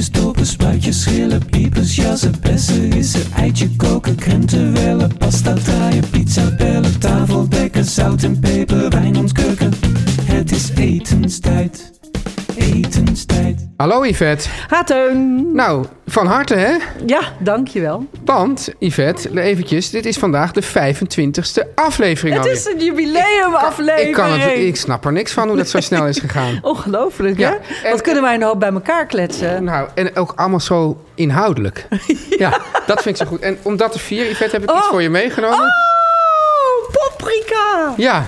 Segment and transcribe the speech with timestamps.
[0.00, 6.54] Uitjes dopen, spuitjes schillen, piepers, jassen, bessen, rissen, eitje koken, krenten wellen, pasta draaien, pizza
[6.56, 9.72] bellen, tafel dekken, zout en peper, wijn ontkurken.
[10.22, 11.92] Het is etenstijd,
[12.56, 13.69] etenstijd.
[13.80, 14.48] Hallo Yvette.
[14.68, 15.52] Ha, Teun.
[15.54, 16.76] Nou, van harte hè?
[17.06, 18.06] Ja, dankjewel.
[18.24, 22.58] Want, Yvette, eventjes, dit is vandaag de 25ste aflevering Het alweer.
[22.58, 24.08] is een jubileumaflevering.
[24.08, 26.58] Ik, kan het, ik snap er niks van hoe dat zo snel is gegaan.
[26.72, 27.56] Ongelooflijk, Ja, hè?
[27.86, 29.64] en- Wat kunnen wij een hoop bij elkaar kletsen?
[29.64, 31.86] Nou, en ook allemaal zo inhoudelijk.
[32.38, 32.60] ja.
[32.86, 33.40] dat vind ik zo goed.
[33.40, 34.90] En om dat te vieren, Yvette, heb ik iets Oh.
[34.90, 35.58] voor je meegenomen.
[35.58, 37.94] Oh, paprika.
[37.96, 38.26] Ja,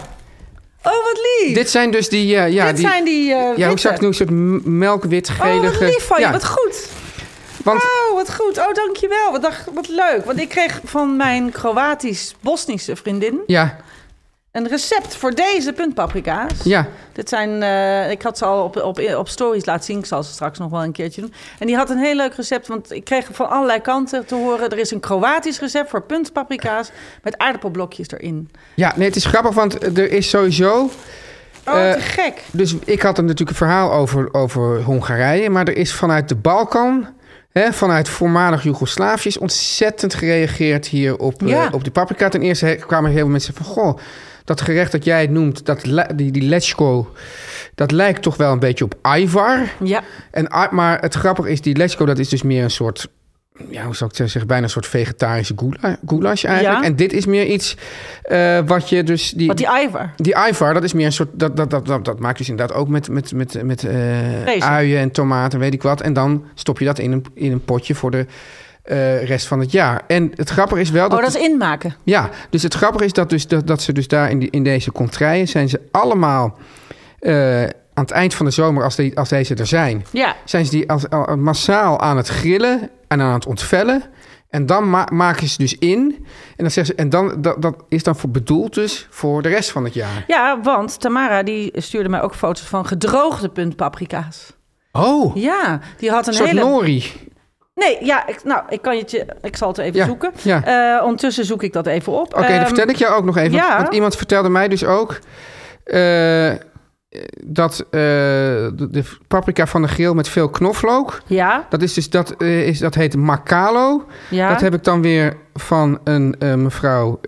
[0.84, 1.54] Oh, wat lief.
[1.54, 2.36] dit zijn dus die...
[2.36, 4.20] eh, ja, Dit die zijn die eh ja, hoe zou ik noemen?
[4.20, 6.24] Een soort m- melkwit, Oh, wat lief van je.
[6.27, 6.86] ja, Wat goed.
[7.64, 8.58] Want, Oh, wat goed.
[8.58, 9.30] Oh, dankjewel.
[9.32, 10.22] Wat, wat leuk.
[10.24, 13.41] Want ik kreeg van mijn Kroatisch-Bosnische vriendin...
[13.46, 13.77] ja,
[14.52, 16.62] een recept voor deze puntpaprika's.
[16.65, 16.88] ja.
[17.12, 19.98] Dit zijn, eh, ik had ze al op, op, op stories laten zien.
[19.98, 21.33] Ik zal ze straks nog wel een keertje doen.
[21.59, 24.70] En die had een heel leuk recept, want ik kreeg van allerlei kanten te horen.
[24.70, 26.91] Er is een Kroatisch recept voor puntpaprika's
[27.23, 28.50] met aardappelblokjes erin.
[28.75, 30.91] Ja, nee, het is grappig, want er is sowieso...
[31.67, 32.42] Oh, te Eh, gek.
[32.50, 35.50] Dus ik had er natuurlijk een verhaal over, over Hongarije.
[35.50, 37.06] Maar er is vanuit de Balkan,
[37.53, 39.28] hè, vanuit voormalig Joegoslavië...
[39.28, 42.28] is ontzettend gereageerd hier op, eh, op die paprika.
[42.28, 43.67] Ten eerste kwamen heel veel mensen van...
[43.67, 43.98] Goh,
[44.45, 45.81] dat gerecht dat jij noemt, dat,
[46.15, 47.12] die, die lechko...
[47.75, 49.69] dat lijkt toch wel een beetje op Ivar.
[49.83, 53.09] Ja, En, maar het grappige is, die lechko, dat is dus meer een soort...
[53.69, 54.47] Ja, hoe zou ik het zeggen?
[54.47, 56.79] Bijna een soort vegetarische goula- goulash eigenlijk.
[56.79, 56.85] Ja.
[56.85, 57.77] En dit is meer iets
[58.23, 59.31] eh, wat je dus...
[59.31, 60.13] Die, wat die Ivar.
[60.17, 61.29] die Ivar, dat is meer een soort...
[61.33, 64.59] Dat, dat, dat, dat, dat maak je dus inderdaad ook met, met, met, met eh,
[64.59, 66.01] uien en tomaten, weet ik wat.
[66.01, 68.27] En dan stop je dat in een, in een potje voor de
[68.83, 70.02] eh, rest van het jaar.
[70.06, 71.19] En het grappige is wel dat...
[71.19, 71.94] Oh, dat is inmaken.
[72.02, 74.64] Ja, dus het grappige is dat, dus, dat, dat ze dus daar in, die, in
[74.64, 75.48] deze contraien...
[75.48, 76.56] zijn ze allemaal
[77.19, 77.69] eh, aan
[78.05, 80.05] het eind van de zomer, als, die, als deze er zijn...
[80.11, 84.02] Ja, zijn ze die als, al- massaal aan het grillen en aan het ontvellen...
[84.50, 86.14] En dan ma- maken ze dus in.
[86.48, 89.48] En, dan zeggen ze, en dan, dat, dat is dan voor bedoeld dus voor de
[89.48, 90.24] rest van het jaar.
[90.27, 94.52] ja want Tamara die stuurde mij ook foto's van gedroogde puntpaprika's.
[94.92, 96.61] Oh, Ja, die had een een soort hele...
[96.61, 97.05] nori.
[97.74, 99.00] Nee, ja, ik, nou, ik kan je...
[99.00, 100.33] het je- Ik zal het even Ja, zoeken.
[100.42, 100.64] ja.
[100.98, 102.34] Eh, ondertussen zoek ik dat even op.
[102.34, 103.52] Oké, dan Ehm, vertel ik jou ook nog even.
[103.52, 103.77] ja.
[103.77, 105.18] Want iemand vertelde mij dus ook...
[105.84, 106.52] eh,
[107.44, 111.20] dat eh, de, de paprika van de grill met veel knoflook...
[111.27, 114.04] Ja, Dat, is dus, dat, is, dat heet macalo.
[114.30, 114.48] ja.
[114.48, 117.20] Dat heb ik dan weer van een mevrouw...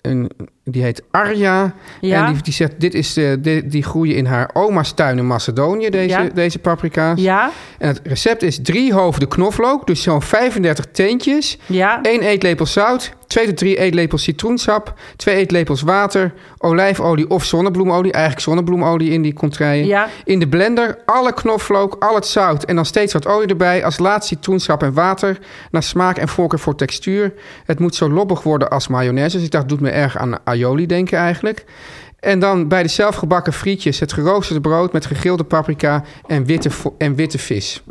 [0.00, 0.30] een,
[0.70, 1.74] die heet Arja.
[2.00, 2.26] Ja.
[2.26, 5.26] En die, die zegt, dit is, eh, die, die groeien in haar oma's tuin in
[5.26, 6.28] Macedonië, deze, Ja.
[6.34, 7.20] deze paprika's.
[7.20, 11.58] Ja, En het recept is drie hoofden knoflook, dus zo'n 35 teentjes.
[11.66, 11.98] ja.
[12.02, 18.44] 1 eetlepel zout, 2 tot 3 eetlepels citroensap, 2 eetlepels water, olijfolie of zonnebloemolie, eigenlijk
[18.44, 19.86] zonnebloemolie in die contraien.
[19.86, 20.08] Ja.
[20.24, 23.84] In de blender alle knoflook, al het zout en dan steeds wat olie erbij.
[23.84, 25.38] Als laatste citroensap en water,
[25.70, 27.32] naar smaak en voorkeur voor textuur.
[27.64, 29.36] Het moet zo lobbig worden als mayonaise.
[29.36, 31.64] Dus ik dacht, doet me erg aan aioli denken eigenlijk.
[32.20, 37.14] En dan bij de zelfgebakken frietjes het geroosterde brood met gegrilde paprika en witte, en
[37.14, 37.82] witte vis.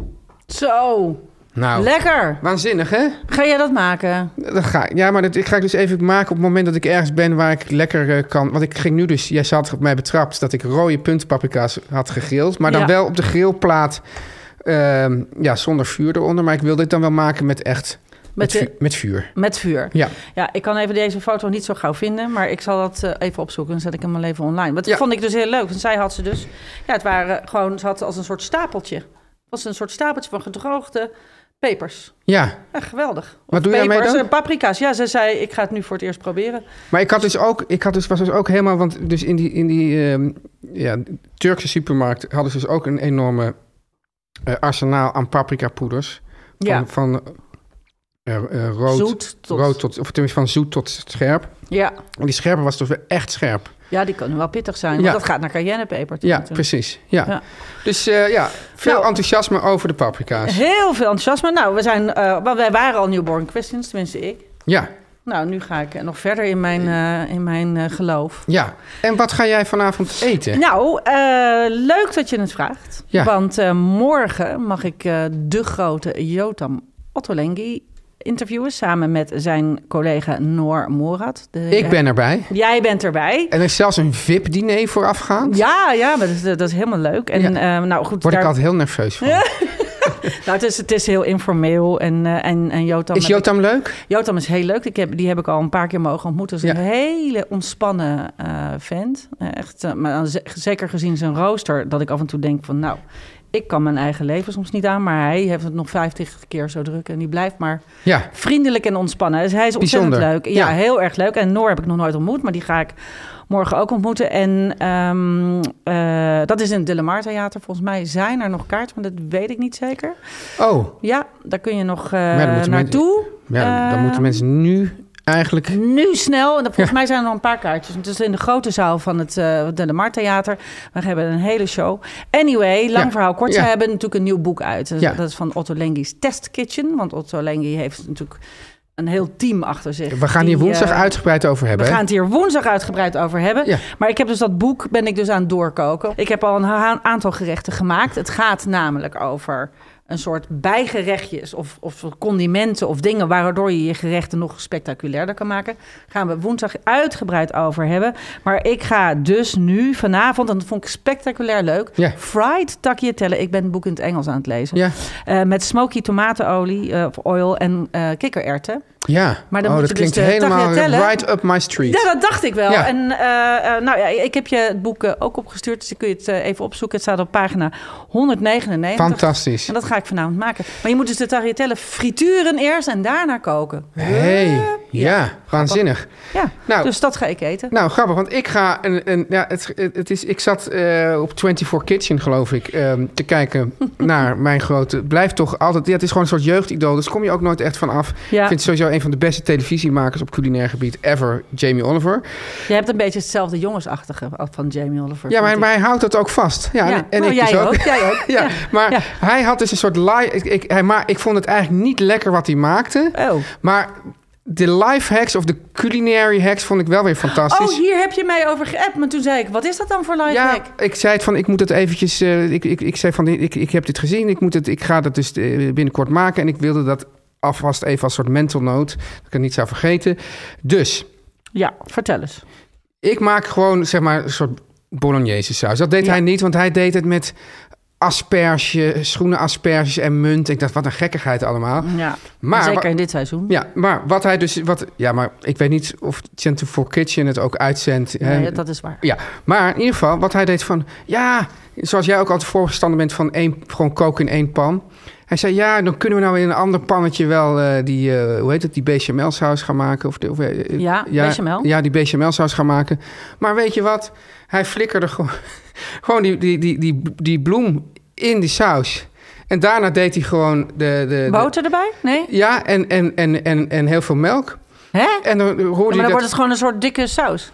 [0.48, 1.20] Zo,
[1.54, 2.38] Nou, lekker.
[2.42, 3.08] waanzinnig hè?
[3.26, 4.32] Ga jij dat maken?
[4.36, 6.76] Dat ga, ja, maar dat ik ga ik dus even maken op het moment dat
[6.76, 8.52] ik ergens ben waar ik lekker eh, kan.
[8.52, 12.10] Want ik ging nu dus, jij had op mij betrapt dat ik rode puntpaprika's had
[12.10, 12.58] gegrild.
[12.60, 12.88] Maar dan Ja.
[12.88, 14.02] wel op de grillplaat,
[14.58, 16.44] ehm, ja, zonder vuur eronder.
[16.44, 18.00] Maar ik wil dit dan wel maken met echt,
[18.36, 18.52] met,
[18.96, 19.32] vuur.
[19.34, 19.88] Met vuur.
[19.92, 23.04] Ja, Ja, ik kan even deze foto niet zo gauw vinden, maar ik zal dat
[23.04, 24.74] eh, even opzoeken en zet ik hem wel even online.
[24.74, 24.98] Wat Ja.
[24.98, 25.68] vond ik dus heel leuk.
[25.70, 26.48] Want zij had ze dus,
[26.88, 28.96] ja, het waren gewoon, ze had als een soort stapeltje.
[28.96, 29.06] Het
[29.50, 31.12] was een soort stapeltje van gedroogde
[31.60, 32.14] pepers.
[32.24, 32.58] ja.
[32.74, 33.38] Ja, geweldig.
[33.46, 34.28] Wat doe jij mee dan?
[34.28, 34.80] paprika's.
[34.80, 36.64] Ja, ze zei, ik ga het nu voor het eerst proberen.
[36.90, 39.36] Maar ik had dus ook, ik had dus, was dus ook helemaal, want dus in
[39.36, 40.32] die, in die ehm,
[40.74, 40.98] ja,
[41.38, 43.56] Turkse supermarkt hadden ze dus ook een enorme
[44.44, 46.22] eh, arsenaal aan paprika poeders.
[46.60, 46.86] Van, Ja.
[46.86, 47.22] van
[48.26, 51.48] eh, eh, rood, Zoet tot- rood tot, of tenminste van zoet tot scherp.
[51.68, 51.92] Ja.
[52.20, 53.70] En die scherpe was dus wel echt scherp.
[53.90, 55.12] ja, die kunnen wel pittig zijn, want Ja.
[55.12, 56.18] dat gaat naar cayennepeper.
[56.20, 56.54] Ja, natuurlijk.
[56.54, 57.00] precies.
[57.08, 57.26] Ja.
[57.28, 57.42] Ja.
[57.84, 59.06] Dus eh, ja, veel Nou.
[59.06, 60.54] enthousiasme over de paprika's.
[60.58, 61.52] Heel veel enthousiasme.
[61.52, 62.06] Nou, we zijn,
[62.44, 64.40] wel, wij waren al Newborn Questions, tenminste ik.
[64.64, 64.90] Ja,
[65.24, 66.88] Nou, nu ga ik nog verder in mijn,
[67.30, 68.44] in mijn geloof.
[68.48, 68.76] ja.
[69.02, 70.60] En wat ga jij vanavond eten?
[70.60, 71.00] Nou,
[71.70, 73.04] leuk dat je het vraagt.
[73.08, 73.24] Ja.
[73.24, 76.82] Want morgen mag ik de grote Jotam
[77.14, 77.84] Ottolenghi
[78.26, 78.72] interviewen...
[78.72, 81.48] samen met zijn collega Noor Morad.
[81.52, 82.44] De- Ik ben erbij.
[82.50, 83.48] Jij bent erbij.
[83.50, 85.58] En er is zelfs een VIP-diner voorafgaand.
[85.58, 87.30] Ja, ja, maar dat is, dat is helemaal leuk.
[87.30, 87.78] En Ja.
[87.78, 89.28] eh, nou goed, Word ik altijd heel nerveus van.
[90.46, 92.00] nou, het, is, het is heel informeel.
[92.00, 93.16] En, eh, en, en Jotam...
[93.16, 94.06] Is ik- Jotam leuk?
[94.08, 94.86] Jotam is heel leuk.
[94.86, 96.58] Ik heb, die heb ik al een paar keer mogen ontmoeten.
[96.62, 96.78] Dat is Ja.
[96.80, 99.30] een hele ontspannen eh, vent.
[99.54, 102.80] Echt, maar zeker gezien zijn rooster, dat ik af en toe denk van...
[102.80, 102.98] nou,
[103.50, 106.70] Ik kan mijn eigen leven soms niet aan, maar hij heeft het nog 50 keer
[106.70, 107.10] zo druk.
[107.10, 109.42] En die blijft maar Ja, vriendelijk en ontspannen.
[109.42, 110.42] Dus hij is ontzettend Bijzonder.
[110.44, 110.54] leuk.
[110.56, 110.76] Ja, Ja.
[110.76, 111.36] heel erg leuk.
[111.36, 112.94] En Noor heb ik nog nooit ontmoet, maar die ga ik
[113.48, 114.30] morgen ook ontmoeten.
[114.32, 117.62] En ehm, eh, dat is in het De Lamar Theater.
[117.62, 120.14] Volgens mij zijn er nog kaarten, maar dat weet ik niet zeker.
[120.60, 123.24] oh, Ja, daar kun je nog moeten naartoe.
[123.48, 125.70] ja, dan moeten mensen nu eigenlijk...
[125.76, 126.58] Nu snel.
[126.58, 126.94] En volgens Ja.
[126.94, 127.96] mij zijn er nog een paar kaartjes.
[127.96, 130.58] Het is in de grote zaal van het eh De Lamar Theater.
[130.94, 132.02] We hebben een hele show.
[132.32, 133.12] Anyway, lang Ja.
[133.12, 133.54] verhaal kort.
[133.54, 134.90] Ze hebben natuurlijk een nieuw boek uit.
[134.90, 135.14] Dat- Ja.
[135.14, 136.96] Dat is van Otto Lengi's Test Kitchen.
[136.96, 138.40] Want Otto Lengi heeft natuurlijk
[138.96, 140.20] een heel team achter zich.
[140.20, 141.86] We gaan die, hier woensdag eh, uitgebreid over We hebben.
[141.88, 141.92] hè?
[141.92, 143.66] gaan het hier woensdag uitgebreid over hebben.
[143.66, 143.78] Ja.
[143.98, 146.14] Maar ik heb dus dat boek, ben ik dus aan het doorkoken.
[146.16, 148.16] Ik heb al een aantal gerechten gemaakt.
[148.16, 149.70] Het gaat namelijk over
[150.08, 155.48] een soort bijgerechtjes of, of condimenten of dingen waardoor je je gerechten nog spectaculairder kan
[155.48, 155.76] maken.
[156.08, 158.14] Gaan we woensdag uitgebreid over hebben.
[158.44, 163.40] Maar ik ga dus nu vanavond, en dat vond ik spectaculair leuk, fried tagliatelle.
[163.40, 164.92] Ik ben het boek in het Engels aan het lezen.
[165.26, 168.84] Eh, met smoky tomatenolie eh, of oil en eh kikkererwten.
[169.06, 169.38] Ja.
[169.48, 171.94] Maar dan oh, dat dus klinkt helemaal right up my street.
[171.94, 172.72] Ja, dat dacht ik wel.
[172.72, 172.88] Ja.
[172.88, 175.98] En eh, eh, nou ja, ik heb je het boek eh, ook opgestuurd, dus dan
[175.98, 176.98] kun je het even opzoeken.
[176.98, 177.72] Het staat op pagina
[178.10, 179.06] 199.
[179.06, 179.68] Fantastisch.
[179.68, 180.66] En dat ga ik vanavond maken.
[180.82, 183.86] Maar je moet dus de tagliatelle frituren eerst en daarna koken.
[183.92, 186.08] hey, ja, waanzinnig.
[186.34, 187.68] Ja, Nou, dus dat ga ik eten.
[187.72, 188.78] Nou, grappig, want ik ga.
[188.82, 190.66] Een, een, ja, het, het is, ik zat
[191.18, 195.04] op 24 Kitchen, geloof ik, ehm, te kijken naar mijn grote.
[195.04, 195.86] Blijft toch altijd.
[195.86, 198.10] Ja, het is gewoon een soort jeugdidool, dus kom je ook nooit echt van af.
[198.10, 198.42] Ja.
[198.42, 202.22] Ik vind het sowieso een van de beste televisiemakers op culinair gebied ever, Jamie Oliver.
[202.68, 205.30] Je hebt een beetje hetzelfde jongensachtige van Jamie Oliver.
[205.30, 206.70] Ja, maar, maar hij houdt dat ook vast.
[206.74, 206.96] Ja, Ja.
[206.96, 207.68] en, en Nou, ik jij dus ook.
[207.68, 208.24] ook, jij ook.
[208.28, 208.50] ja, Ja.
[208.72, 209.00] maar Ja.
[209.20, 210.30] hij had dus een soort live.
[210.32, 213.12] Ik, ik, hij ma ik vond het eigenlijk niet lekker wat hij maakte.
[213.16, 213.34] Oh.
[213.62, 213.90] Maar
[214.48, 217.70] de life hacks of de culinary hacks vond ik wel weer fantastisch.
[217.72, 218.96] oh, hier heb je mij over geappt.
[218.96, 220.66] Maar toen zei ik, wat is dat dan voor life Ja, hack?
[220.82, 222.22] ik zei het van, ik moet het eventjes...
[222.22, 224.84] eh, ik, ik, ik zei van, ik, ik heb dit gezien, ik, moet het, ik
[224.84, 226.42] ga dat dus eh, binnenkort maken.
[226.42, 227.06] En ik wilde dat
[227.46, 230.18] alvast even als soort mental note, dat ik het niet zou vergeten.
[230.62, 231.06] Dus,
[231.52, 232.44] Ja, vertel eens.
[233.00, 234.60] ik maak gewoon, zeg maar, een soort
[234.90, 235.78] bolognese saus.
[235.78, 236.12] Dat deed Ja.
[236.12, 237.34] hij niet, want hij deed het met
[237.98, 240.50] asperge, schoenen asperges en munt.
[240.50, 241.84] Ik dacht, wat een gekkigheid allemaal.
[241.96, 243.46] Ja, Maar- zeker in dit seizoen.
[243.48, 244.62] Ja, maar wat hij dus...
[244.62, 248.16] Wat, ja, maar ik weet niet of Center for Kitchen het ook uitzendt.
[248.20, 248.40] hè.
[248.40, 248.98] Nee, dat is waar.
[249.02, 250.86] Ja, maar in ieder geval, wat hij deed van...
[251.06, 254.84] Ja, zoals jij ook altijd voorstander bent van één, gewoon koken in één pan.
[255.26, 258.40] Hij zei, ja, dan kunnen we nou in een ander pannetje wel eh, die, eh,
[258.42, 260.10] hoe heet het, die bechamel-saus gaan maken.
[260.10, 261.66] Of, de- of, eh, Ja, bechamel.
[261.66, 263.00] Ja, die bechamel-saus gaan maken.
[263.40, 264.12] Maar weet je wat?
[264.48, 265.32] Hij flikkerde gewoon,
[266.06, 269.08] gewoon die, die, die, die, die bloem in die saus.
[269.48, 271.06] En daarna deed hij gewoon de...
[271.10, 271.92] de, de Boter erbij?
[272.02, 272.26] Nee?
[272.30, 274.58] ja, en, en, en, en, en heel veel melk.
[274.92, 275.08] Hè?
[275.24, 276.10] En dan hoorde Ja, maar dan dat...
[276.12, 277.52] wordt het gewoon een soort dikke saus.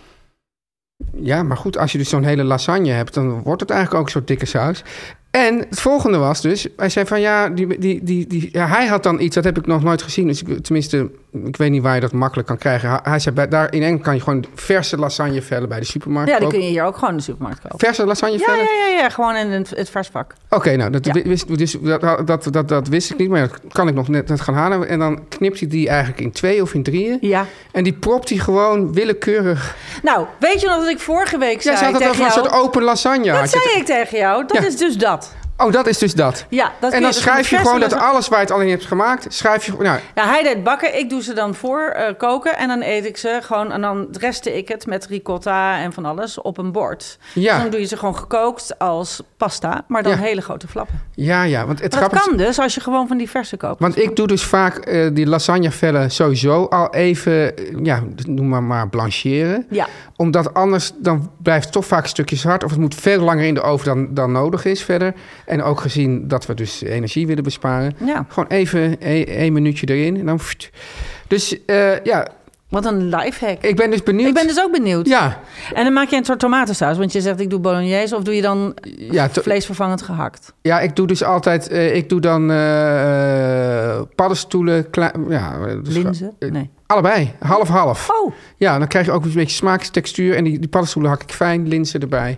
[1.14, 4.06] Ja, maar goed, als je dus zo'n hele lasagne hebt, dan wordt het eigenlijk ook
[4.06, 4.84] een soort dikke saus.
[5.32, 8.86] En het volgende was dus, hij zei van ja, die, die, die, die, ja hij
[8.88, 10.28] had dan iets, dat heb ik nog nooit gezien.
[10.28, 11.10] Dus ik, tenminste,
[11.44, 12.90] ik weet niet waar je dat makkelijk kan krijgen.
[12.90, 15.86] Hij, hij zei, bij, daar in Engeland kan je gewoon verse lasagne vellen bij de
[15.86, 16.30] supermarkt.
[16.30, 16.60] Ja, die kopen.
[16.60, 17.80] kun je hier ook gewoon in de supermarkt kopen.
[17.80, 18.60] Verse lasagne Ja, vellen?
[18.64, 20.34] ja, ja, ja, gewoon in het, het versvak.
[20.50, 21.14] Oké, nou, dat, Ja.
[21.24, 24.28] wist, dus, dat, dat, dat, dat wist ik niet, maar dat kan ik nog net,
[24.28, 24.88] net gaan halen.
[24.88, 27.18] En dan knipt hij die eigenlijk in twee of in drieën.
[27.22, 27.46] Ja.
[27.72, 29.76] En die propt hij gewoon willekeurig.
[30.04, 32.44] Nou, weet je nog dat ik vorige week zei Jij zei dat tegen over een
[32.44, 33.26] soort open lasagne.
[33.32, 34.46] Dat had zei ik tegen jou.
[34.48, 34.66] Dat Ja.
[34.68, 35.21] is dus dat.
[35.58, 36.46] Oh, dat is dus dat.
[36.50, 38.62] Ja, dat en je dan dus schrijf je gewoon dat alles waar je het al
[38.62, 39.72] in hebt gemaakt, schrijf je...
[39.72, 40.98] Nou, Ja, hij deed bakken.
[41.00, 42.58] Ik doe ze dan voor eh, koken.
[42.58, 43.72] En dan eet ik ze gewoon.
[43.72, 47.18] En dan restte ik het met ricotta en van alles op een bord.
[47.34, 47.54] Ja.
[47.54, 49.84] Dus dan doe je ze gewoon gekookt als pasta.
[49.88, 50.18] Maar dan Ja.
[50.18, 51.02] hele grote flappen.
[51.16, 53.80] ja, ja, want het dat kan dus als je gewoon van die verse koopt.
[53.80, 58.64] Want ik doe dus vaak eh, die lasagnevellen sowieso al even, eh, ja, noem maar
[58.64, 59.66] maar blancheren.
[59.70, 62.64] Ja, Omdat anders, dan blijft het toch vaak stukjes hard.
[62.64, 65.14] Of het moet veel langer in de oven dan, dan nodig is verder.
[65.52, 67.94] En ook gezien dat we dus energie willen besparen.
[68.06, 68.26] ja.
[68.28, 70.40] Gewoon even een, één minuutje erin en dan...
[71.28, 72.28] Dus eh, ja,
[72.70, 73.62] Wat een lifehack.
[73.64, 74.28] ik ben dus benieuwd.
[74.28, 75.08] Ik ben dus ook benieuwd.
[75.08, 75.40] Ja,
[75.74, 76.98] En dan maak je een soort tomatensaus.
[76.98, 78.16] Want je zegt ik doe bolognese.
[78.16, 80.54] Of doe je dan ja, to- vleesvervangend gehakt?
[80.62, 84.88] Ja, ik doe dus altijd, eh, ik doe dan eh, eh, paddenstoelen,
[85.30, 86.32] ja, dus Linzen?
[86.40, 86.70] eh, Nee.
[86.86, 88.10] allebei, half-half.
[88.10, 91.32] Oh, Ja, dan krijg je ook een beetje smaakstextuur en die, die paddenstoelen hak ik
[91.32, 92.38] fijn, linzen erbij.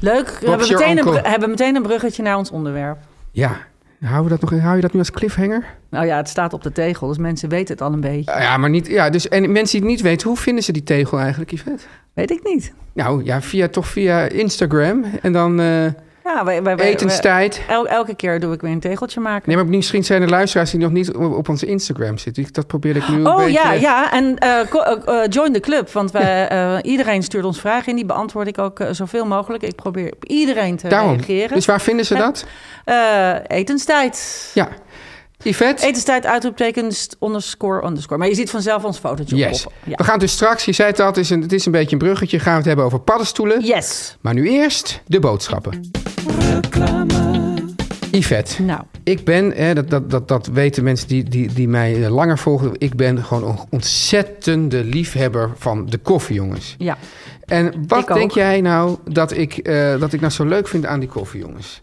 [0.00, 0.38] Leuk.
[0.40, 2.98] We hebben meteen, een, hebben meteen een bruggetje naar ons onderwerp.
[3.30, 3.56] Ja,
[4.04, 5.64] hou je dat nog, hou je dat nu als cliffhanger?
[5.90, 7.08] Nou ja, het staat op de tegel.
[7.08, 8.40] Dus mensen weten het al een beetje.
[8.40, 10.82] Ja, maar niet, ja, dus en mensen die het niet weten, hoe vinden ze die
[10.82, 11.84] tegel eigenlijk, Yvette?
[12.14, 12.72] Weet ik niet.
[12.92, 15.60] Nou, ja, via toch via Instagram en dan.
[15.60, 15.86] eh,
[16.24, 17.60] Ja, wij, wij, wij- Etenstijd.
[17.68, 19.42] el- elke keer doe ik weer een tegeltje maken.
[19.48, 22.46] Nee, maar misschien zijn er luisteraars die nog niet op, op onze Instagram zitten.
[22.52, 23.52] Dat probeer ik nu een Oh beetje...
[23.52, 24.12] ja, ja.
[24.12, 25.90] En eh, eh, eh, join the club.
[25.92, 26.48] Want wij,
[26.82, 27.96] iedereen stuurt ons vragen in.
[27.96, 29.62] Die beantwoord ik ook zoveel mogelijk.
[29.62, 31.10] Ik probeer op iedereen te Daarom.
[31.16, 31.54] reageren.
[31.54, 32.44] Dus waar vinden ze dat?
[33.46, 34.50] Etenstijd.
[34.54, 34.68] Ja.
[35.42, 35.86] Yvette?
[35.86, 38.18] Etenstijd, uitroepteken, underscore, underscore.
[38.18, 39.66] Maar je ziet vanzelf ons fotootje Yes.
[39.66, 39.72] op.
[39.84, 39.94] Ja.
[39.96, 41.92] We gaan dus straks, je zei het al, het is, een, het is een beetje
[41.92, 42.38] een bruggetje.
[42.38, 43.60] Gaan we het hebben over paddenstoelen.
[43.64, 44.16] Yes.
[44.20, 45.90] Maar nu eerst de boodschappen.
[48.10, 52.04] Yvette, Nou, ik ben, hè, dat, dat, dat, dat weten mensen die, die, die mij
[52.04, 52.72] eh, langer volgen...
[52.78, 56.74] ik ben gewoon een ontzettende liefhebber van de koffie, jongens.
[56.78, 56.96] ja.
[57.44, 58.16] En wat Ik ook.
[58.16, 61.40] denk jij nou dat ik, eh, dat ik nou zo leuk vind aan die koffie,
[61.40, 61.80] jongens?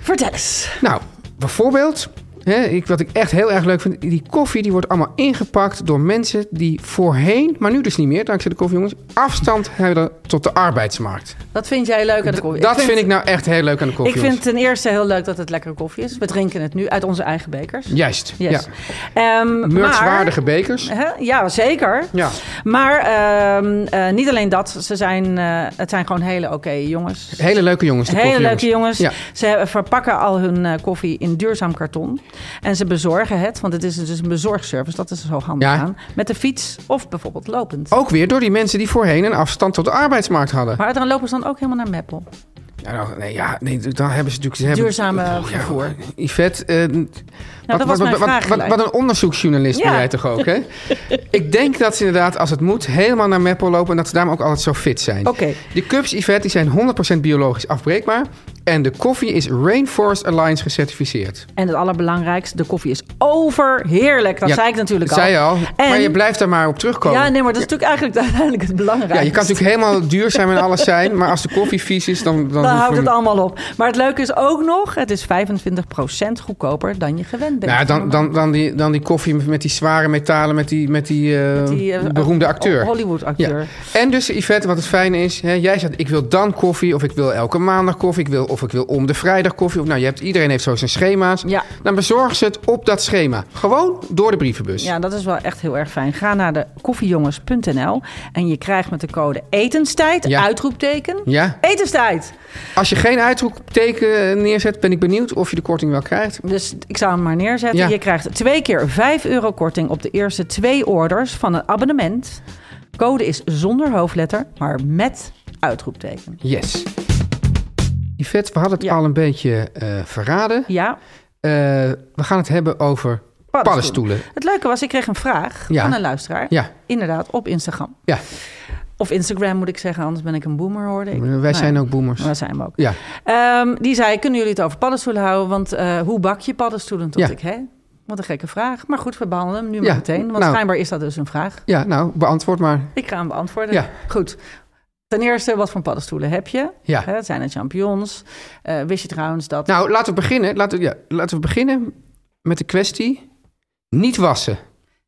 [0.00, 0.70] Vertel eens.
[0.80, 1.00] Nou,
[1.38, 2.08] bijvoorbeeld,
[2.44, 4.00] hè, ik, wat ik echt heel erg leuk vind...
[4.00, 7.56] die koffie die wordt allemaal ingepakt door mensen die voorheen...
[7.58, 8.94] maar nu dus niet meer, dankzij de koffie, jongens...
[9.14, 11.36] afstand hebben tot de arbeidsmarkt.
[11.52, 12.62] Dat vind jij leuk aan de koffie?
[12.62, 15.06] dat vind, ik nou echt heel leuk aan de koffie, Ik vind ten eerste heel
[15.06, 16.18] leuk dat het lekkere koffie is.
[16.18, 17.86] We drinken het nu uit onze eigen bekers.
[17.86, 18.68] Juist, Yes.
[19.14, 19.40] ja.
[19.40, 20.90] Ehm, Merchwaardige bekers.
[21.18, 22.04] Ja, zeker.
[22.12, 22.28] Ja.
[22.64, 24.76] Maar ehm, eh, niet alleen dat.
[24.80, 27.32] Ze zijn, eh, het zijn gewoon hele oké jongens.
[27.36, 28.98] Hele leuke jongens, de Hele leuke jongens.
[28.98, 29.10] Ja.
[29.32, 32.20] Ze verpakken al hun eh, koffie in duurzaam karton.
[32.60, 34.96] En ze bezorgen het, want het is dus een bezorgservice.
[34.96, 35.76] Dat is zo handig Ja.
[35.78, 35.96] aan.
[36.14, 37.92] Met de fiets of bijvoorbeeld lopend.
[37.92, 40.74] Ook weer door die mensen die voorheen een afstand tot de arbeidsmarkt hadden.
[40.78, 42.22] Maar dan lopen ze dan ook helemaal naar Meppel.
[42.82, 44.56] Ja, nou, nee, ja, nee, dan hebben ze natuurlijk...
[44.56, 45.94] Ze hebben, Duurzame Ja, vervoer.
[46.16, 46.88] Yvette,
[47.66, 50.56] wat, dat was wat, mijn wat, een onderzoeksjournalist ben jij toch ook, hè?
[51.30, 53.90] Ik denk dat ze inderdaad, als het moet, helemaal naar Meppel lopen...
[53.90, 55.26] en dat ze daarom ook altijd zo fit zijn.
[55.28, 55.52] Oké.
[55.72, 58.24] Die cups, Yvette, die zijn 100% biologisch afbreekbaar...
[58.64, 61.44] en de koffie is Rainforest Alliance gecertificeerd.
[61.54, 64.40] En het allerbelangrijkste, de koffie is overheerlijk.
[64.40, 65.24] Dat Ja, zei ik natuurlijk dat al.
[65.24, 67.18] zei je al, En- maar je blijft daar maar op terugkomen.
[67.20, 69.18] Ja, nee, maar dat is natuurlijk eigenlijk uiteindelijk het belangrijkste.
[69.18, 71.16] Ja, je kan natuurlijk helemaal duurzaam en alles zijn...
[71.16, 72.48] maar als de koffie vies is, dan...
[72.48, 73.58] Dan, Dan houdt het allemaal op.
[73.76, 75.26] Maar het leuke is ook nog, het is 25%
[76.42, 80.08] goedkoper dan je gewend Nou, dan, dan, dan, die, dan die koffie met die zware
[80.08, 82.84] metalen met die, met die, eh, Die, eh, beroemde acteur.
[82.84, 83.58] Hollywood-acteur.
[83.92, 84.00] Ja.
[84.00, 85.40] En dus, Yvette, wat het fijne is...
[85.40, 88.24] Hè, jij zegt, ik wil dan koffie, of ik wil elke maandag koffie...
[88.24, 89.80] Ik wil, of ik wil om de vrijdag koffie.
[89.80, 91.42] Of, nou, je hebt, iedereen heeft zo zijn schema's.
[91.46, 91.62] Ja.
[91.82, 93.44] Dan bezorgen ze het op dat schema.
[93.52, 94.84] Gewoon door de brievenbus.
[94.84, 96.12] Ja, dat is wel echt heel erg fijn.
[96.12, 98.02] Ga naar de koffiejongens.nl
[98.32, 100.42] en je krijgt met de code etenstijd, Ja.
[100.44, 101.58] uitroepteken, Ja?
[101.60, 102.32] etenstijd.
[102.74, 106.38] Als je geen uitroepteken neerzet, ben ik benieuwd of je de korting wel krijgt.
[106.42, 107.78] Dus ik zou hem maar neerzetten.
[107.78, 107.88] Ja.
[107.88, 112.42] Je krijgt twee keer 5 euro korting op de eerste twee orders van een abonnement.
[112.96, 116.38] Code is zonder hoofdletter, maar met uitroepteken.
[116.42, 116.82] Yes.
[118.16, 118.94] Yvette, we hadden het Ja.
[118.96, 120.64] al een beetje eh, verraden.
[120.66, 120.98] Ja,
[121.40, 121.50] Eh,
[122.14, 124.20] we gaan het hebben over paddenstoelen.
[124.34, 125.82] Het leuke was, ik kreeg een vraag Ja.
[125.82, 126.46] van een luisteraar.
[126.48, 127.96] Ja, Inderdaad, op Instagram.
[128.04, 128.18] ja.
[129.00, 131.20] Of Instagram moet ik zeggen, anders ben ik een boomer, hoorde ik.
[131.20, 132.22] wij Nou zijn ook boomers.
[132.22, 132.72] Wij zijn we ook.
[132.74, 132.92] Ja.
[133.24, 135.48] Ehm, die zei, kunnen jullie het over paddenstoelen houden?
[135.48, 137.10] Want eh, hoe bak je paddenstoelen?
[137.10, 137.28] Tot Ja.
[137.28, 137.56] ik, hè?
[138.06, 138.86] Wat een gekke vraag.
[138.86, 140.26] Maar goed, we behandelen hem nu Ja, maar meteen.
[140.26, 140.50] Want nou.
[140.52, 141.62] schijnbaar is dat dus een vraag.
[141.64, 142.80] ja, nou, beantwoord maar.
[142.94, 143.74] Ik ga hem beantwoorden.
[143.74, 143.88] Ja.
[144.08, 144.36] Goed.
[145.08, 146.70] Ten eerste, wat voor paddenstoelen heb je?
[146.82, 147.02] Ja.
[147.04, 148.22] Hè, zijn het champignons?
[148.62, 149.66] Eh, wist je trouwens dat...
[149.66, 150.56] Nou, laten we beginnen.
[150.56, 151.92] Laten we, ja, laten we beginnen
[152.42, 153.30] met de kwestie
[153.88, 154.58] niet wassen.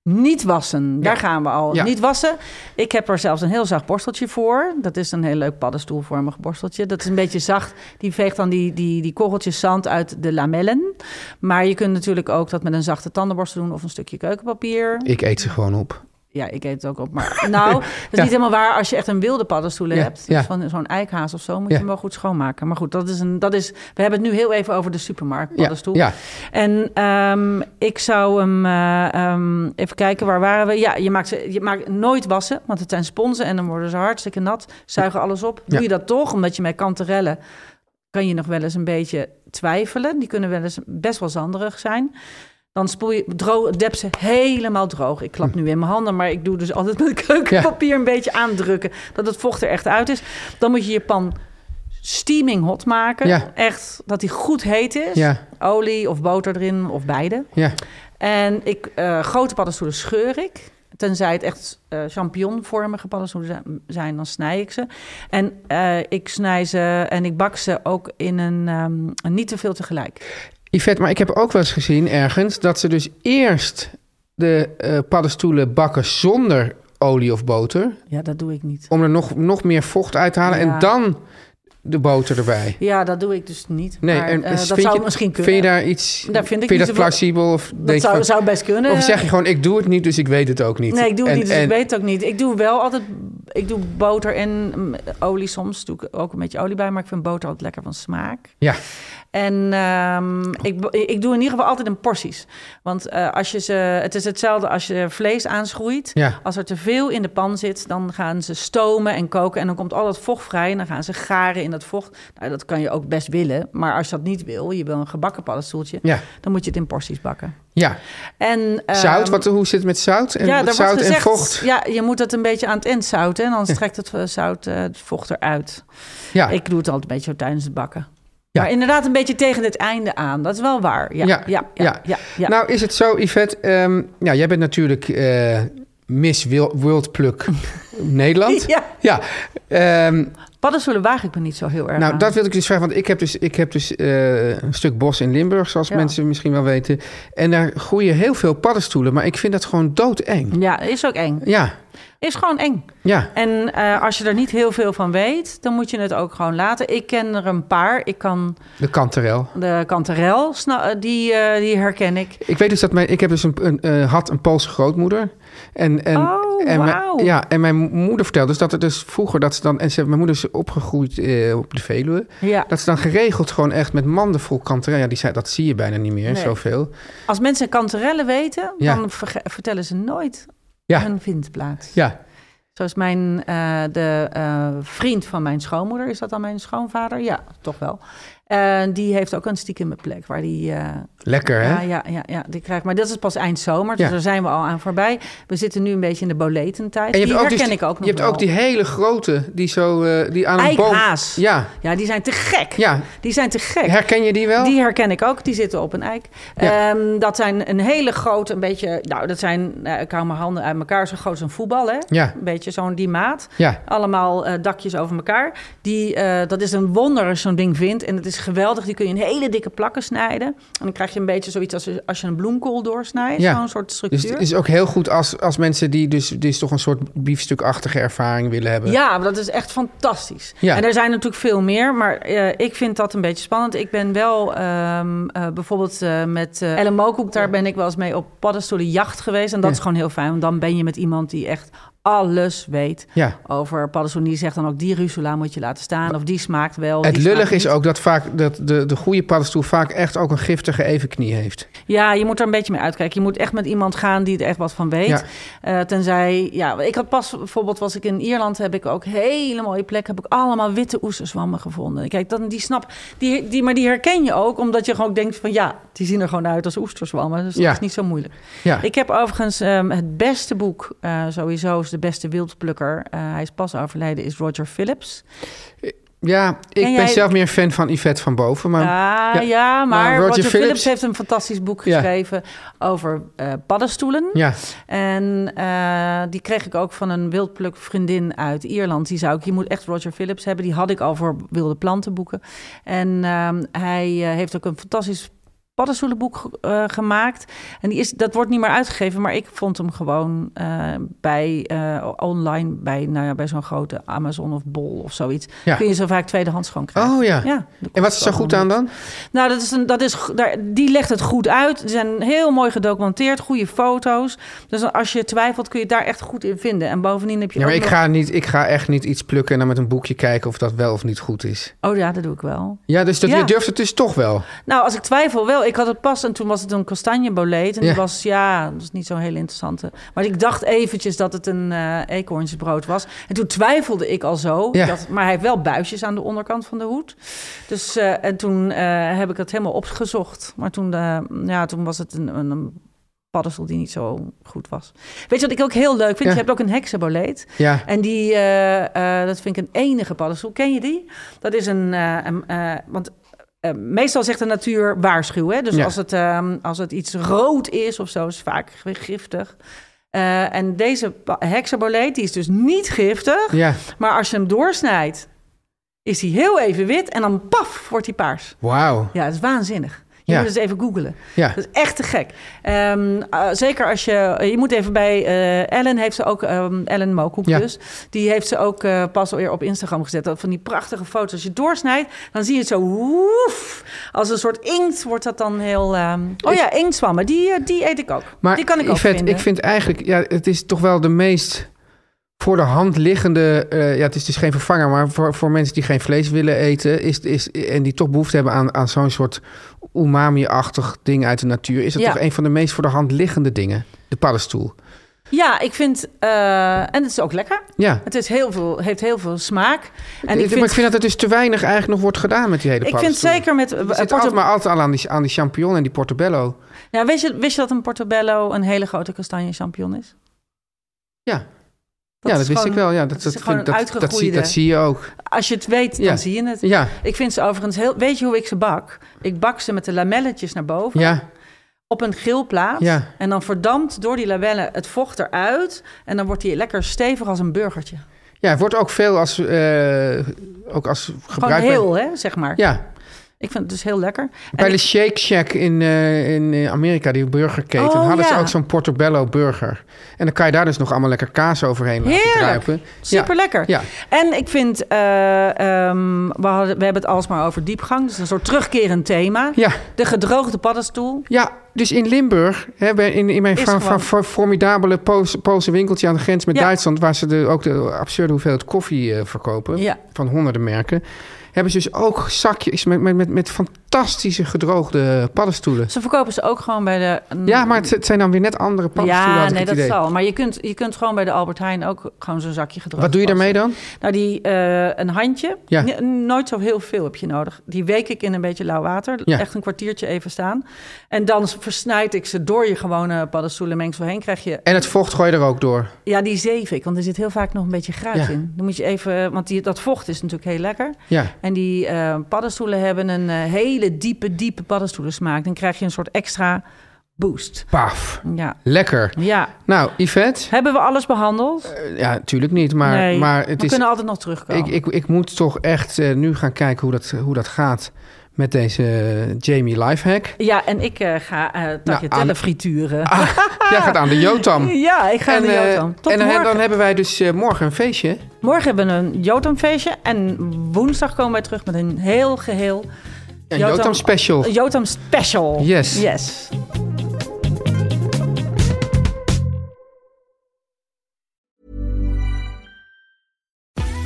[0.03, 1.19] Niet wassen, daar Ja.
[1.21, 1.75] gaan we al.
[1.75, 1.85] Ja.
[1.85, 2.37] Niet wassen.
[2.75, 4.75] Ik heb er zelfs een heel zacht borsteltje voor.
[4.83, 6.87] Dat is een heel leuk paddenstoelvormig borsteltje.
[6.87, 7.75] Dat is een beetje zacht.
[7.99, 10.95] Die veegt dan die, die, die korreltjes zand uit de lamellen.
[11.39, 13.73] Maar je kunt natuurlijk ook dat met een zachte tandenborstel doen...
[13.73, 15.01] of een stukje keukenpapier.
[15.05, 16.03] Ik eet ze gewoon op.
[16.35, 17.12] Ja, ik eet het ook op.
[17.12, 18.21] Maar nou, dat is Ja.
[18.23, 20.25] niet helemaal waar als je echt een wilde paddenstoelen Ja, hebt.
[20.27, 20.37] ja.
[20.39, 22.67] Dus van zo'n eikhaas of zo moet je hem wel goed schoonmaken.
[22.67, 24.99] Maar goed, dat is een, dat is, we hebben het nu heel even over de
[24.99, 25.95] supermarkt paddenstoel.
[25.97, 26.12] ja.
[26.51, 30.79] En ehm, ik zou hem eh, ehm, even kijken, waar waren we?
[30.79, 33.91] Ja, je maakt, ze, je maakt nooit wassen, want het zijn sponsen en dan worden
[33.91, 34.67] ze hartstikke nat.
[34.87, 35.62] Zuigen alles op.
[35.67, 37.39] Doe je dat toch, omdat je met kanterellen
[38.11, 40.19] kan je nog wel eens een beetje twijfelen.
[40.19, 42.15] Die kunnen wel eens best wel zanderig zijn.
[42.73, 45.23] Dan spoel je, droog, dep ze helemaal droog.
[45.23, 48.33] Ik klap nu in mijn handen, maar ik doe dus altijd met keukenpapier een beetje
[48.33, 48.91] aandrukken.
[49.14, 50.23] Dat het vocht er echt uit is.
[50.59, 51.35] Dan moet je je pan
[52.00, 53.29] steaming hot maken.
[53.29, 53.52] Ja.
[53.55, 55.14] Echt, dat die goed heet is.
[55.14, 57.45] Ja, Olie of boter erin, of beide.
[57.52, 57.73] ja.
[58.19, 60.71] En ik, eh, grote paddenstoelen scheur ik.
[60.97, 64.87] Tenzij het echt eh champignonvormige paddenstoelen zijn, zijn, dan snij ik ze.
[65.31, 69.59] En eh, ik snij ze en ik bak ze ook in een, ehm, niet te
[69.59, 70.41] veel tegelijk.
[70.76, 72.59] Yvette, maar ik heb ook wel eens gezien ergens...
[72.59, 73.91] dat ze dus eerst
[74.35, 77.91] de eh, paddenstoelen bakken zonder olie of boter...
[78.09, 78.87] Ja, dat doe ik niet.
[78.88, 80.59] om er nog, nog meer vocht uit te halen...
[80.59, 80.73] Ja.
[80.73, 81.19] en dan
[81.81, 82.76] de boter erbij.
[82.79, 83.99] Ja, dat doe ik dus niet.
[84.00, 85.52] Nee, maar, en eh, vind dat zou je, misschien kunnen.
[85.52, 86.29] Vind je daar iets...
[86.33, 87.52] Daar vind ik vind je dat plausibel?
[87.52, 88.91] Of, dat zou, van- zou best kunnen.
[88.93, 90.95] of zeg je gewoon, ik doe het niet, dus ik weet het ook niet?
[90.95, 92.23] Nee, ik doe het En- niet, dus en- ik weet het ook niet.
[92.23, 93.02] Ik doe wel altijd
[93.53, 95.85] ik doe boter en mm, olie soms.
[95.85, 98.55] Doe ik ook een beetje olie bij, maar ik vind boter altijd lekker van smaak.
[98.59, 98.75] Ja,
[99.31, 102.47] En ehm, ik, ik doe in ieder geval altijd in porties.
[102.83, 106.11] Want eh, als je ze, het is hetzelfde als je vlees aanschroeit.
[106.15, 106.41] Ja.
[106.43, 109.61] Als er te veel in de pan zit, dan gaan ze stomen en koken.
[109.61, 110.71] En dan komt al dat vocht vrij.
[110.71, 112.19] En dan gaan ze garen in dat vocht.
[112.39, 113.69] Nou, dat kan je ook best willen.
[113.71, 115.99] Maar als je dat niet wil, je wil een gebakken paddenstoeltje.
[116.03, 117.55] ja, Dan moet je het in porties bakken.
[117.73, 117.99] Ja.
[118.37, 120.35] En, ehm, Zout, wat, hoe zit het met zout?
[120.35, 121.61] En ja, zout gezegd, en vocht?
[121.64, 123.45] Ja, je moet het een beetje aan het eind zouten.
[123.45, 125.85] En dan trekt het eh, zout eh, het vocht eruit.
[126.33, 128.07] Ja, Ik doe het altijd een beetje zo tijdens het bakken.
[128.50, 128.62] Ja.
[128.62, 130.43] Maar inderdaad een beetje tegen het einde aan.
[130.43, 131.14] Dat is wel waar.
[131.14, 132.00] Ja, Ja, ja, ja, ja.
[132.05, 132.49] ja, ja.
[132.49, 133.57] Nou, is het zo, Yvette?
[133.57, 135.61] ehm, ja, jij bent natuurlijk eh,
[136.12, 137.47] Miss Wil- World Pluk
[137.99, 138.64] Nederland.
[138.66, 138.85] Ja.
[139.00, 139.21] Ja.
[139.69, 140.25] ehm,
[140.61, 142.19] Paddenstoelen waag ik me niet zo heel erg nou, aan.
[142.19, 142.87] dat wil ik dus vragen.
[142.87, 145.97] Want ik heb dus, ik heb dus eh, een stuk bos in Limburg, zoals Ja.
[145.97, 147.00] mensen misschien wel weten.
[147.35, 149.12] En daar groeien heel veel paddenstoelen.
[149.12, 150.57] Maar ik vind dat gewoon doodeng.
[150.59, 151.40] Ja, is ook eng.
[151.45, 151.75] Ja,
[152.19, 152.85] Is gewoon eng.
[153.00, 156.14] ja, En eh, als je er niet heel veel van weet, dan moet je het
[156.14, 156.95] ook gewoon laten.
[156.95, 158.00] Ik ken er een paar.
[158.04, 159.49] Ik kan de kanterel.
[159.54, 162.37] de kanterel, eh, die, eh, die herken ik.
[162.38, 165.28] Ik weet dus dat mijn, ik heb dus een, een, eh, had een Poolse grootmoeder.
[165.73, 169.41] En, en, Oh, en mijn- ja, en mijn moeder vertelde dus dat er dus vroeger
[169.41, 172.65] dat ze dan en ze, mijn moeder is opgegroeid eh, op de Veluwe, Ja.
[172.69, 174.99] dat ze dan geregeld gewoon echt met manden vol kanterel.
[174.99, 176.43] Ja, die zei dat zie je bijna niet meer Nee.
[176.43, 176.91] zoveel.
[177.27, 178.95] Als mensen kanterellen weten, Ja.
[178.95, 179.11] dan
[179.45, 180.47] vertellen ze nooit
[180.85, 181.01] Ja.
[181.03, 181.95] hun vindplaats.
[181.95, 182.21] Ja,
[182.73, 187.21] Zoals mijn, eh, de eh, vriend van mijn schoonmoeder, is dat dan mijn schoonvader?
[187.21, 187.99] Ja, toch wel.
[188.53, 190.73] Eh, die heeft ook een stiekeme plek waar die...
[190.73, 190.85] eh,
[191.19, 191.69] lekker hè?
[191.69, 192.85] ja, ja, ja, ja, die krijgt.
[192.85, 194.11] Maar dat is pas eind zomer, dus Ja.
[194.13, 195.19] daar zijn we al aan voorbij.
[195.47, 197.15] We zitten nu een beetje in de boletentijd.
[197.15, 198.29] En je die hebt ook, herken dus, ik ook nog je hebt wel.
[198.29, 200.95] ook die hele grote die zo eh, die aan een boom.
[201.37, 202.73] Ja, Ja, die zijn te gek.
[202.73, 203.01] ja.
[203.21, 203.87] Die zijn te gek.
[203.87, 204.65] Herken je die wel?
[204.65, 206.25] Die herken ik ook, die zitten op een eik.
[206.57, 206.91] Ja.
[206.91, 210.63] Ehm, dat zijn een hele grote, een beetje, nou, dat zijn, ik hou mijn handen
[210.63, 211.99] uit elkaar, zo groot als een voetbal, hè?
[212.09, 213.49] Ja, Een beetje zo'n die maat.
[213.57, 213.81] ja.
[213.87, 215.53] Allemaal dakjes over elkaar.
[215.81, 216.15] Die,
[216.47, 218.05] dat is een wonder als zo'n ding vindt.
[218.05, 218.85] En het is geweldig.
[218.85, 220.47] Die kun je in hele dikke plakken snijden.
[220.49, 223.43] En dan krijg je een beetje zoiets als als je een bloemkool doorsnijdt.
[223.43, 223.55] Ja.
[223.59, 224.33] Zo'n soort Dus structuur.
[224.33, 227.99] het is ook heel goed als, als mensen die dus, dus toch een soort biefstukachtige
[228.01, 228.91] ervaring willen hebben.
[228.91, 230.55] Ja, dat is echt fantastisch.
[230.59, 230.77] Ja.
[230.77, 233.75] En er zijn natuurlijk veel meer, maar eh, ik vind dat een beetje spannend.
[233.75, 237.97] Ik ben wel ehm, eh, bijvoorbeeld eh, met Ellen Mokoek, daar ben ik wel eens
[237.97, 239.53] mee op paddenstoelenjacht geweest.
[239.55, 239.77] En dat Ja.
[239.77, 241.71] is gewoon heel fijn, want dan ben je met iemand die echt
[242.03, 243.38] alles weet Ja.
[243.47, 244.31] over paddenstoelen.
[244.31, 247.05] Die zegt dan ook, die rusula moet je laten staan, of die smaakt wel.
[247.05, 250.38] Het lullig is ook dat vaak dat de, de goede paddenstoel vaak echt ook een
[250.38, 251.69] giftige evenknie heeft.
[251.87, 253.21] Ja, je moet er een beetje mee uitkijken.
[253.21, 255.09] Je moet echt met iemand gaan die er echt wat van weet.
[255.09, 255.23] Ja.
[255.61, 259.62] Eh, tenzij, ja, ik had pas bijvoorbeeld, was ik in Ierland, heb ik ook hele
[259.62, 262.09] mooie plekken, heb ik allemaal witte oesterzwammen gevonden.
[262.09, 262.87] Kijk, dan die snap,
[263.19, 266.21] die, die, maar die herken je ook, omdat je gewoon denkt van ja, die zien
[266.21, 267.45] er gewoon uit als oesterzwammen.
[267.45, 267.73] Dus dat Ja.
[267.73, 268.35] is niet zo moeilijk.
[268.62, 268.83] Ja.
[268.83, 273.07] Ik heb overigens ehm, het beste boek, eh, sowieso de beste wildplukker.
[273.11, 275.24] Eh, hij is pas overleden, is Roger Phillips.
[276.20, 278.70] Ja, ik ben zelf meer fan van Yvette van Boven.
[278.70, 279.40] Maar ja, ja.
[279.40, 281.94] ja, maar, Maar Roger Roger, Phillips, Phillips- heeft een fantastisch boek Ja.
[281.98, 282.42] geschreven
[282.78, 284.31] over eh, paddenstoelen.
[284.33, 284.55] ja,
[284.87, 289.09] En eh, die kreeg ik ook van een wildpluk vriendin uit Ierland.
[289.09, 290.64] Die zei ook, je moet echt Roger Phillips hebben.
[290.64, 292.40] Die had ik al voor wilde plantenboeken.
[292.85, 295.31] En ehm, hij heeft ook een fantastisch
[295.87, 297.45] paddenstoelenboek eh, gemaakt.
[297.81, 300.66] En die is, dat wordt niet meer uitgegeven, maar ik vond hem gewoon eh,
[301.21, 305.47] bij eh, online bij, nou ja, bij zo'n grote Amazon of Bol of zoiets.
[305.64, 305.77] Ja.
[305.77, 307.16] Kun je zo vaak tweedehands gewoon krijgen.
[307.16, 307.40] Oh ja.
[307.45, 308.88] Ja, En wat is er zo goed aan dan?
[309.33, 311.79] nou, dat is een, dat is, daar, die legt het goed uit.
[311.81, 314.38] Ze zijn heel mooi gedocumenteerd, goede foto's.
[314.68, 316.88] Dus als je twijfelt, kun je het daar echt goed in vinden.
[316.88, 319.23] En bovendien heb je Ja, maar ik nog- ga, niet, ik ga echt niet iets
[319.23, 321.75] plukken en dan met een boekje kijken of dat wel of niet goed is.
[321.81, 322.79] Oh ja, dat doe ik wel.
[322.87, 323.37] Ja, dus dat, Ja.
[323.38, 324.42] je durft het dus toch wel.
[324.64, 325.64] Nou, als ik twijfel wel.
[325.64, 327.77] Ik had het pas en toen was het een kastanjeboleet.
[327.77, 327.89] En Ja.
[327.89, 329.93] die was, ja, dat is niet zo'n heel interessante.
[330.15, 333.07] Maar ik dacht eventjes dat het een eh eekhoornsbrood was.
[333.29, 334.69] En toen twijfelde ik al zo.
[334.73, 334.87] Ja.
[334.87, 337.17] Dat, maar hij heeft wel buisjes aan de onderkant van de hoed.
[337.69, 340.53] Dus, eh, en toen eh, heb ik het helemaal opgezocht.
[340.57, 340.91] Maar toen,
[341.47, 342.91] ja, toen was het een, een,
[343.31, 344.93] paddenstoel die niet zo goed was.
[345.29, 346.23] Weet je wat ik ook heel leuk vind?
[346.23, 346.31] Ja.
[346.31, 347.47] Je hebt ook een heksenboleet.
[347.57, 348.33] Ja, En die,
[349.27, 350.53] dat vind ik een enige paddenstoel.
[350.53, 351.11] Ken je die?
[351.41, 353.11] Dat is een, een, eh, want
[353.62, 355.48] eh, meestal zegt de natuur waarschuw.
[355.51, 355.62] Hè?
[355.62, 355.85] Dus Ja.
[355.85, 359.57] als, het, ehm, als het iets rood is of zo, is het vaak giftig.
[360.11, 363.53] Eh, en deze heksenboleet, die is dus niet giftig.
[363.53, 363.75] ja.
[363.98, 365.29] Maar als je hem doorsnijdt,
[366.03, 368.57] is hij heel even wit en dan paf, wordt hij paars.
[368.59, 369.09] Wauw.
[369.12, 370.05] Ja, dat is waanzinnig.
[370.25, 370.39] Je Ja.
[370.39, 371.15] moet het eens even googlen.
[371.35, 371.49] Ja.
[371.49, 372.31] Dat is echt te gek.
[372.63, 374.13] Ehm, eh, zeker als je...
[374.13, 375.25] eh, Je moet even bij...
[375.27, 376.43] eh, Ellen heeft ze ook...
[376.43, 377.59] ehm, Ellen Mokoek Ja.
[377.59, 377.79] dus.
[378.11, 380.25] Die heeft ze ook eh, pas alweer op Instagram gezet.
[380.25, 381.33] Dat Van die prachtige foto's.
[381.33, 382.81] Als je doorsnijdt, dan zie je het zo...
[382.81, 385.97] Woef, als een soort inkt wordt dat dan heel...
[385.97, 387.27] ehm, Oh ja, inktzwammen.
[387.27, 388.23] Die, die eet ik ook.
[388.41, 389.27] Maar die kan ik ook vinden.
[389.27, 391.71] ik vind eigenlijk, ja, het is toch wel de meest
[392.37, 393.67] voor de hand liggende...
[393.71, 397.01] ja, het is dus geen vervanger, maar voor, voor mensen die geen vlees willen eten...
[397.03, 399.41] Is, is, en die toch behoefte hebben aan, aan zo'n soort
[399.94, 401.85] umami-achtig ding uit de natuur...
[401.85, 402.12] is het Ja.
[402.12, 403.85] toch een van de meest voor de hand liggende dingen.
[404.09, 404.74] De paddenstoel.
[405.28, 406.07] Ja, ik vind...
[406.18, 407.62] eh, en het is ook lekker.
[407.76, 408.00] Ja.
[408.05, 409.81] Het is heel veel, heeft heel veel smaak.
[409.83, 409.88] En
[410.20, 412.61] ik maar vind, ik vind dat er dus te weinig eigenlijk nog wordt gedaan met
[412.61, 413.31] die hele ik vind paddenstoel.
[413.31, 413.70] zeker met...
[413.70, 416.57] Het eh, zit altijd maar altijd al aan die, aan die champignon en die portobello.
[416.90, 420.14] ja, wist, je, wist je dat een portobello een hele grote kastanje champignon is?
[421.22, 421.46] Ja,
[422.23, 422.91] Dat ja dat wist gewoon- ik wel.
[422.91, 425.05] Ja, dat, dat dat, gewoon vind- dat, dat, zie, uitgegroeide- dat zie je ook.
[425.23, 426.17] Als je het weet, dan Ja.
[426.17, 426.61] zie je het.
[426.61, 427.97] Ja, Ik vind ze overigens heel...
[427.97, 428.99] Weet je hoe ik ze bak?
[429.21, 431.01] Ik bak ze met de lamelletjes naar boven.
[431.01, 431.29] ja,
[431.87, 432.81] Op een grillplaat.
[432.81, 433.05] Ja.
[433.19, 435.83] En dan verdampt door die labellen het vocht eruit.
[436.05, 437.97] En dan wordt die lekker stevig als een burgertje.
[438.41, 440.19] ja, het wordt ook veel als, eh,
[440.69, 441.63] ook als Gewoon gebruik.
[441.63, 442.53] heel, hè, zeg maar.
[442.57, 442.87] Ja,
[443.42, 444.28] Ik vind het dus heel lekker.
[444.52, 448.24] bij En de ik- Shake Shack in, eh, in eh, Amerika, die burgerketen, Oh, hadden
[448.24, 449.85] ze ook zo'n portobello burger.
[450.16, 452.38] En dan kan je daar dus nog allemaal lekker kaas overheen laten Heerlijk.
[452.62, 452.81] druipen.
[453.00, 453.64] Super lekker.
[453.66, 453.81] Ja.
[454.09, 458.07] En ik vind, eh, ehm, we, hadden, we hebben het alsmaar over diepgang.
[458.09, 459.52] Dus een soort terugkerend thema.
[459.55, 461.22] Ja, De gedroogde paddenstoel.
[461.26, 466.09] ja, dus in Limburg, hè, in, in mijn fa- gewoon- fa- formidabele Poolse, Poolse winkeltje
[466.09, 466.62] aan de grens met Ja.
[466.62, 469.98] Duitsland, waar ze de, ook de absurde hoeveelheid koffie eh, verkopen, Ja.
[470.12, 471.02] van honderden merken,
[471.53, 475.91] hebben ze dus ook zakjes met, met, met, met fantastische gedroogde paddenstoelen.
[475.91, 477.37] Ze verkopen ze ook gewoon bij de...
[477.45, 479.43] Ja, maar het, het zijn dan weer net andere paddenstoelen.
[479.43, 479.87] Ja, nee, dat idee.
[479.87, 480.11] zal.
[480.11, 483.03] Maar je kunt, je kunt gewoon bij de Albert Heijn ook gewoon zo'n zakje gedroogd
[483.05, 483.73] Wat doe je daarmee dan?
[484.01, 485.57] Nou, die, eh, een handje.
[485.67, 486.01] Ja.
[486.01, 487.61] Nooit zo heel veel heb je nodig.
[487.67, 489.21] Die week ik in een beetje lauw water.
[489.25, 489.38] Ja.
[489.38, 490.65] Echt een kwartiertje even staan.
[491.09, 494.21] En dan versnijd ik ze door je gewone paddenstoelenmengsel heen.
[494.21, 495.88] Krijg je, En het vocht gooi je er ook door.
[496.05, 496.85] ja, die zeef ik.
[496.85, 498.29] Want er zit heel vaak nog een beetje gruit Ja.
[498.29, 498.53] in.
[498.57, 500.95] Dan moet je even, want die, dat vocht is natuurlijk heel lekker.
[501.07, 505.44] Ja, En die eh, paddenstoelen hebben een eh, hele diepe, diepe paddenstoelen smaak.
[505.44, 506.64] Dan krijg je een soort extra
[507.16, 507.64] boost.
[507.70, 508.20] paf.
[508.37, 508.57] Ja.
[508.62, 509.12] Lekker.
[509.18, 509.48] Ja.
[509.66, 510.46] Nou, Yvette?
[510.51, 511.72] Hebben we alles behandeld?
[511.72, 512.75] eh, Ja, natuurlijk niet.
[512.75, 514.64] Maar, nee, maar het we is, kunnen altijd nog terugkomen.
[514.66, 517.90] ik, ik, ik moet toch echt eh, nu gaan kijken hoe dat, hoe dat gaat
[518.35, 520.35] met deze eh, Jamie Lifehack.
[520.38, 523.05] Ja, en ik ga eh tagliatelle aan- frituren.
[523.05, 523.29] Ah,
[523.70, 524.66] jij gaat aan de Jotam.
[524.88, 525.94] Ja, ik ga en naar de Jotam.
[526.01, 526.44] Tot en dan, morgen.
[526.44, 528.16] dan hebben wij dus morgen een feestje.
[528.40, 529.90] Morgen hebben we een Jotam-feestje.
[530.03, 530.37] En
[530.72, 532.85] woensdag komen wij terug met een heel geheel
[533.48, 534.44] Een Jotam, special.
[534.44, 535.61] een Jotam special.
[535.62, 536.01] Yes.
[536.01, 536.48] Yes.